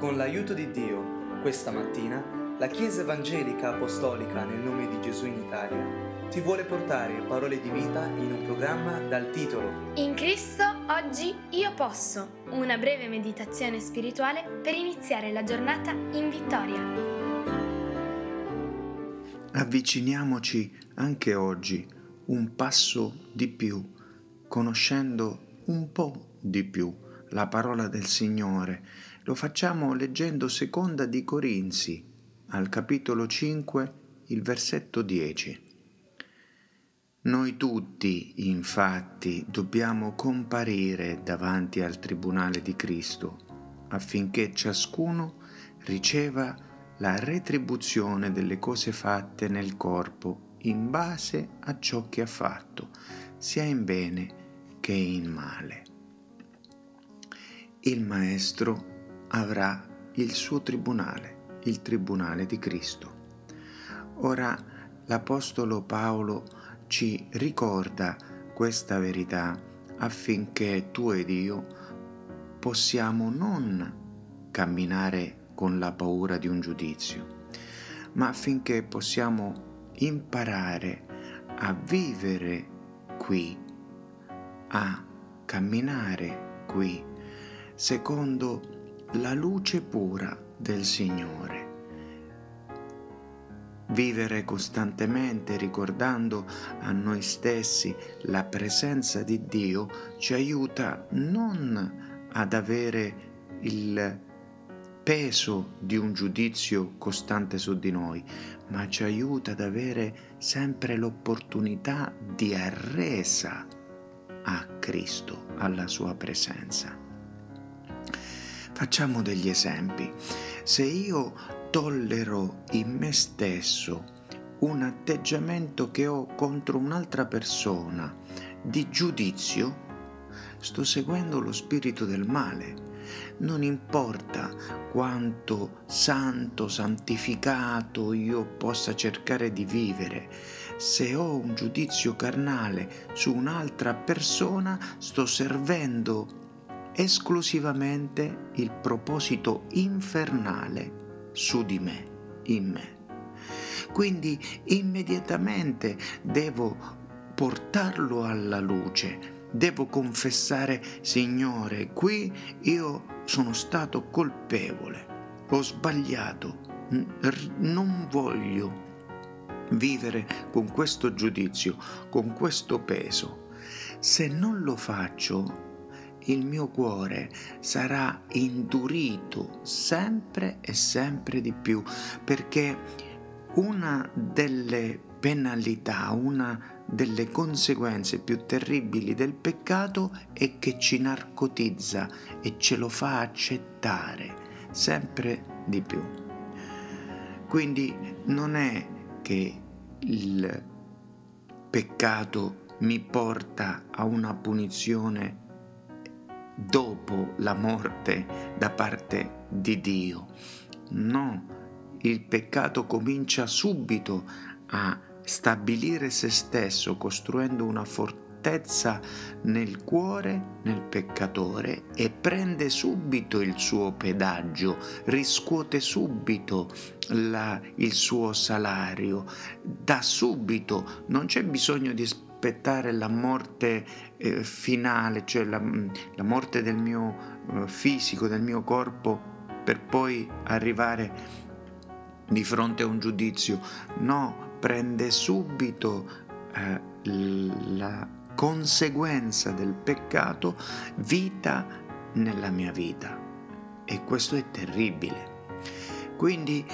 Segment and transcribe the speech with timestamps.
[0.00, 2.24] Con l'aiuto di Dio, questa mattina,
[2.58, 7.68] la Chiesa Evangelica Apostolica nel nome di Gesù in Italia ti vuole portare parole di
[7.68, 14.60] vita in un programma dal titolo In Cristo oggi io posso, una breve meditazione spirituale
[14.62, 16.80] per iniziare la giornata in vittoria.
[19.52, 21.86] Avviciniamoci anche oggi
[22.24, 23.86] un passo di più,
[24.48, 26.90] conoscendo un po' di più
[27.30, 28.82] la parola del Signore.
[29.24, 32.02] Lo facciamo leggendo seconda di Corinzi,
[32.48, 33.92] al capitolo 5,
[34.26, 35.68] il versetto 10.
[37.22, 45.36] Noi tutti, infatti, dobbiamo comparire davanti al tribunale di Cristo, affinché ciascuno
[45.84, 46.56] riceva
[46.98, 52.88] la retribuzione delle cose fatte nel corpo in base a ciò che ha fatto,
[53.36, 55.84] sia in bene che in male
[57.84, 58.99] il Maestro
[59.30, 59.82] avrà
[60.14, 63.18] il suo tribunale, il tribunale di Cristo.
[64.22, 64.56] Ora
[65.06, 66.44] l'Apostolo Paolo
[66.86, 68.16] ci ricorda
[68.54, 69.58] questa verità
[69.98, 71.66] affinché tu ed io
[72.58, 77.46] possiamo non camminare con la paura di un giudizio,
[78.14, 81.06] ma affinché possiamo imparare
[81.56, 82.66] a vivere
[83.18, 83.56] qui,
[84.68, 85.04] a
[85.44, 87.04] camminare qui
[87.80, 88.69] secondo
[89.14, 91.68] la luce pura del Signore.
[93.88, 96.46] Vivere costantemente ricordando
[96.78, 99.88] a noi stessi la presenza di Dio
[100.18, 103.28] ci aiuta non ad avere
[103.62, 104.20] il
[105.02, 108.22] peso di un giudizio costante su di noi,
[108.68, 113.66] ma ci aiuta ad avere sempre l'opportunità di arresa
[114.44, 117.09] a Cristo, alla sua presenza.
[118.80, 120.10] Facciamo degli esempi.
[120.62, 121.34] Se io
[121.68, 124.02] tollero in me stesso
[124.60, 128.16] un atteggiamento che ho contro un'altra persona
[128.62, 129.88] di giudizio,
[130.60, 132.88] sto seguendo lo spirito del male.
[133.40, 134.48] Non importa
[134.90, 140.30] quanto santo, santificato io possa cercare di vivere,
[140.78, 146.39] se ho un giudizio carnale su un'altra persona, sto servendo
[146.94, 152.06] esclusivamente il proposito infernale su di me,
[152.44, 152.98] in me.
[153.92, 156.76] Quindi immediatamente devo
[157.34, 165.06] portarlo alla luce, devo confessare, Signore, qui io sono stato colpevole,
[165.48, 166.68] ho sbagliato,
[167.58, 168.88] non voglio
[169.70, 171.76] vivere con questo giudizio,
[172.10, 173.48] con questo peso.
[173.98, 175.69] Se non lo faccio,
[176.32, 177.30] il mio cuore
[177.60, 181.82] sarà indurito sempre e sempre di più
[182.24, 182.76] perché
[183.54, 192.08] una delle penalità, una delle conseguenze più terribili del peccato è che ci narcotizza
[192.40, 196.02] e ce lo fa accettare sempre di più.
[197.48, 197.94] Quindi
[198.26, 198.86] non è
[199.22, 199.60] che
[199.98, 200.64] il
[201.68, 205.48] peccato mi porta a una punizione
[206.66, 210.26] dopo la morte da parte di Dio.
[210.90, 211.44] No,
[212.02, 214.24] il peccato comincia subito
[214.68, 219.00] a stabilire se stesso, costruendo una fortezza
[219.42, 226.70] nel cuore, nel peccatore e prende subito il suo pedaggio, riscuote subito
[227.08, 229.24] la, il suo salario,
[229.62, 232.28] da subito, non c'è bisogno di aspettare
[232.92, 233.84] la morte
[234.16, 235.62] eh, finale, cioè la,
[236.16, 237.14] la, morte del mio
[237.52, 239.20] eh, fisico, del mio corpo,
[239.62, 241.12] per poi arrivare
[242.28, 243.60] di fronte a un giudizio.
[243.98, 246.08] No, prende subito
[246.54, 250.56] eh, la conseguenza del peccato
[250.96, 251.66] vita
[252.14, 253.18] nella mia vita.
[253.84, 255.38] E questo è terribile.
[256.16, 256.64] Quindi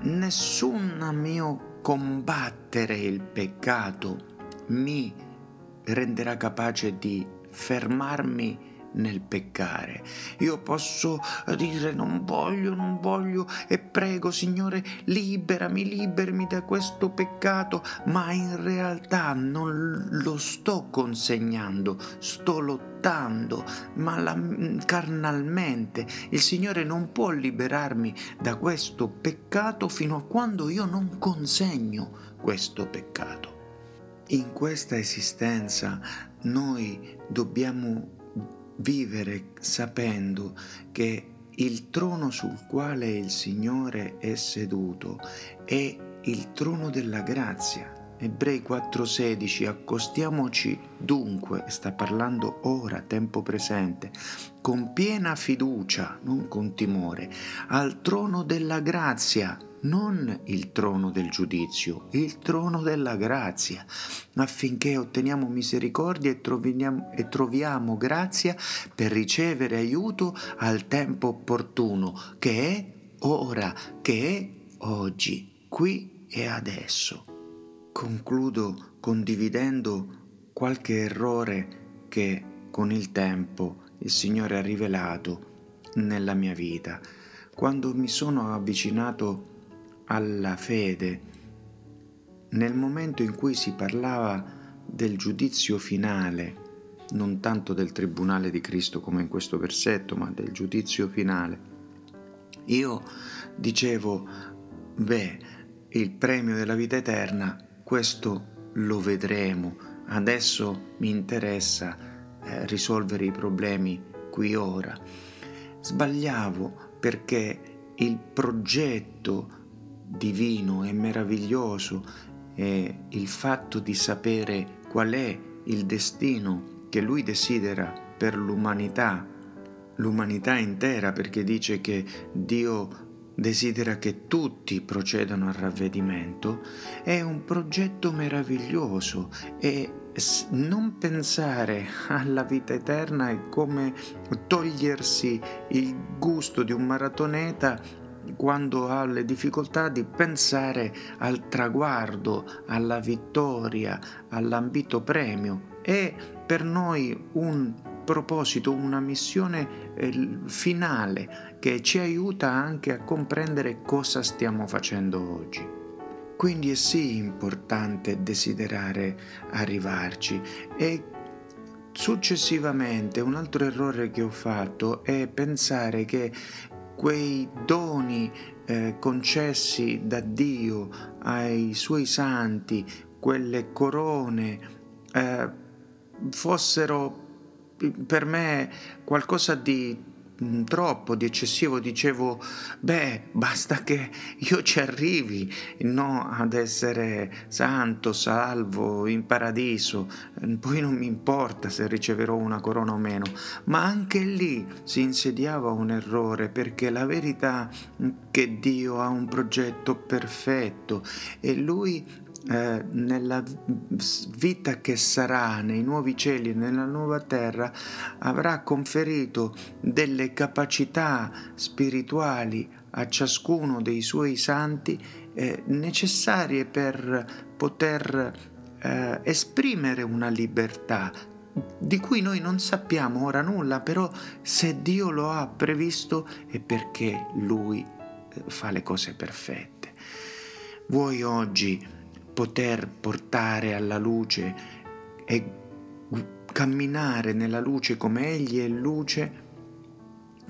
[0.00, 4.29] nessun mio combattere il peccato
[4.70, 5.14] mi
[5.84, 10.02] renderà capace di fermarmi nel peccare.
[10.38, 11.18] Io posso
[11.56, 18.62] dire non voglio, non voglio e prego Signore liberami, liberami da questo peccato, ma in
[18.62, 23.64] realtà non lo sto consegnando, sto lottando,
[23.94, 24.36] ma la,
[24.84, 26.06] carnalmente.
[26.30, 32.88] Il Signore non può liberarmi da questo peccato fino a quando io non consegno questo
[32.88, 33.59] peccato.
[34.32, 36.00] In questa esistenza
[36.42, 38.18] noi dobbiamo
[38.76, 40.54] vivere sapendo
[40.92, 45.18] che il trono sul quale il Signore è seduto
[45.64, 48.14] è il trono della grazia.
[48.18, 54.12] Ebrei 4:16 Accostiamoci dunque, sta parlando ora, tempo presente,
[54.60, 57.28] con piena fiducia, non con timore,
[57.66, 63.84] al trono della grazia non il trono del giudizio, il trono della grazia,
[64.34, 68.56] affinché otteniamo misericordia e troviamo, e troviamo grazia
[68.94, 74.48] per ricevere aiuto al tempo opportuno, che è ora, che è
[74.86, 77.24] oggi, qui e adesso.
[77.92, 80.18] Concludo condividendo
[80.52, 81.78] qualche errore
[82.08, 85.48] che con il tempo il Signore ha rivelato
[85.94, 87.00] nella mia vita.
[87.54, 89.49] Quando mi sono avvicinato
[90.12, 91.20] alla fede,
[92.50, 94.44] nel momento in cui si parlava
[94.84, 96.68] del giudizio finale,
[97.10, 101.68] non tanto del tribunale di Cristo come in questo versetto, ma del giudizio finale,
[102.66, 103.02] io
[103.54, 104.28] dicevo,
[104.96, 105.38] beh,
[105.90, 109.76] il premio della vita eterna, questo lo vedremo,
[110.06, 111.96] adesso mi interessa
[112.42, 114.98] eh, risolvere i problemi qui ora.
[115.80, 117.60] Sbagliavo perché
[117.94, 119.58] il progetto
[120.10, 122.04] divino e meraviglioso
[122.54, 129.24] è il fatto di sapere qual è il destino che lui desidera per l'umanità,
[129.96, 136.60] l'umanità intera, perché dice che Dio desidera che tutti procedano al ravvedimento,
[137.02, 139.94] è un progetto meraviglioso e
[140.50, 143.94] non pensare alla vita eterna è come
[144.48, 147.80] togliersi il gusto di un maratoneta
[148.36, 153.98] quando ha le difficoltà di pensare al traguardo, alla vittoria,
[154.28, 155.78] all'ambito premio.
[155.82, 156.14] È
[156.46, 157.74] per noi un
[158.04, 165.78] proposito, una missione eh, finale che ci aiuta anche a comprendere cosa stiamo facendo oggi.
[166.36, 169.16] Quindi è sì importante desiderare
[169.50, 170.40] arrivarci
[170.76, 171.04] e
[171.92, 176.32] successivamente un altro errore che ho fatto è pensare che
[177.00, 178.30] quei doni
[178.66, 182.84] eh, concessi da Dio ai suoi santi,
[183.18, 184.60] quelle corone,
[185.10, 185.50] eh,
[186.28, 187.28] fossero
[188.06, 188.70] per me
[189.02, 189.98] qualcosa di
[190.64, 192.40] troppo, di eccessivo, dicevo,
[192.80, 200.08] beh, basta che io ci arrivi, no ad essere santo, salvo, in paradiso,
[200.58, 203.26] poi non mi importa se riceverò una corona o meno,
[203.64, 209.26] ma anche lì si insediava un errore perché la verità è che Dio ha un
[209.26, 211.02] progetto perfetto
[211.40, 212.06] e lui
[212.50, 213.44] eh, nella
[214.36, 217.72] vita che sarà nei nuovi cieli e nella nuova terra
[218.18, 224.98] avrà conferito delle capacità spirituali a ciascuno dei suoi santi
[225.32, 228.32] eh, necessarie per poter
[228.80, 231.12] eh, esprimere una libertà
[231.78, 234.10] di cui noi non sappiamo ora nulla, però
[234.42, 239.94] se Dio lo ha previsto è perché Lui eh, fa le cose perfette.
[240.88, 241.98] Voi oggi
[242.32, 244.54] poter portare alla luce
[245.24, 245.52] e
[246.52, 249.48] camminare nella luce come Egli è luce,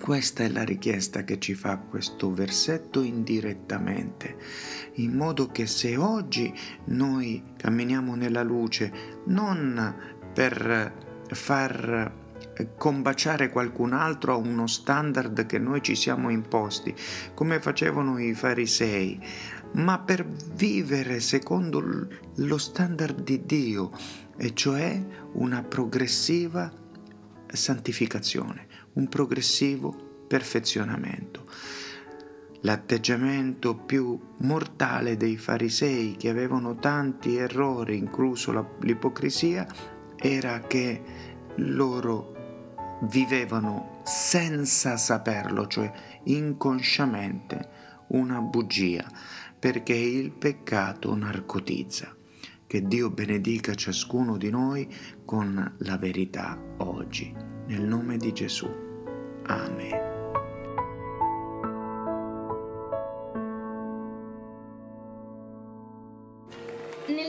[0.00, 4.36] questa è la richiesta che ci fa questo versetto indirettamente,
[4.94, 6.52] in modo che se oggi
[6.86, 8.90] noi camminiamo nella luce
[9.26, 9.94] non
[10.32, 12.19] per far
[12.76, 16.94] combaciare qualcun altro a uno standard che noi ci siamo imposti,
[17.34, 19.20] come facevano i farisei,
[19.72, 23.90] ma per vivere secondo lo standard di Dio,
[24.36, 26.72] e cioè una progressiva
[27.46, 31.44] santificazione, un progressivo perfezionamento.
[32.62, 39.66] L'atteggiamento più mortale dei farisei che avevano tanti errori, incluso l'ipocrisia,
[40.16, 41.02] era che
[41.56, 45.90] loro vivevano senza saperlo, cioè
[46.24, 47.68] inconsciamente,
[48.08, 49.06] una bugia
[49.58, 52.14] perché il peccato narcotizza.
[52.66, 54.88] Che Dio benedica ciascuno di noi
[55.24, 57.34] con la verità oggi.
[57.66, 58.68] Nel nome di Gesù.
[59.46, 60.08] Amen.
[67.08, 67.28] Nel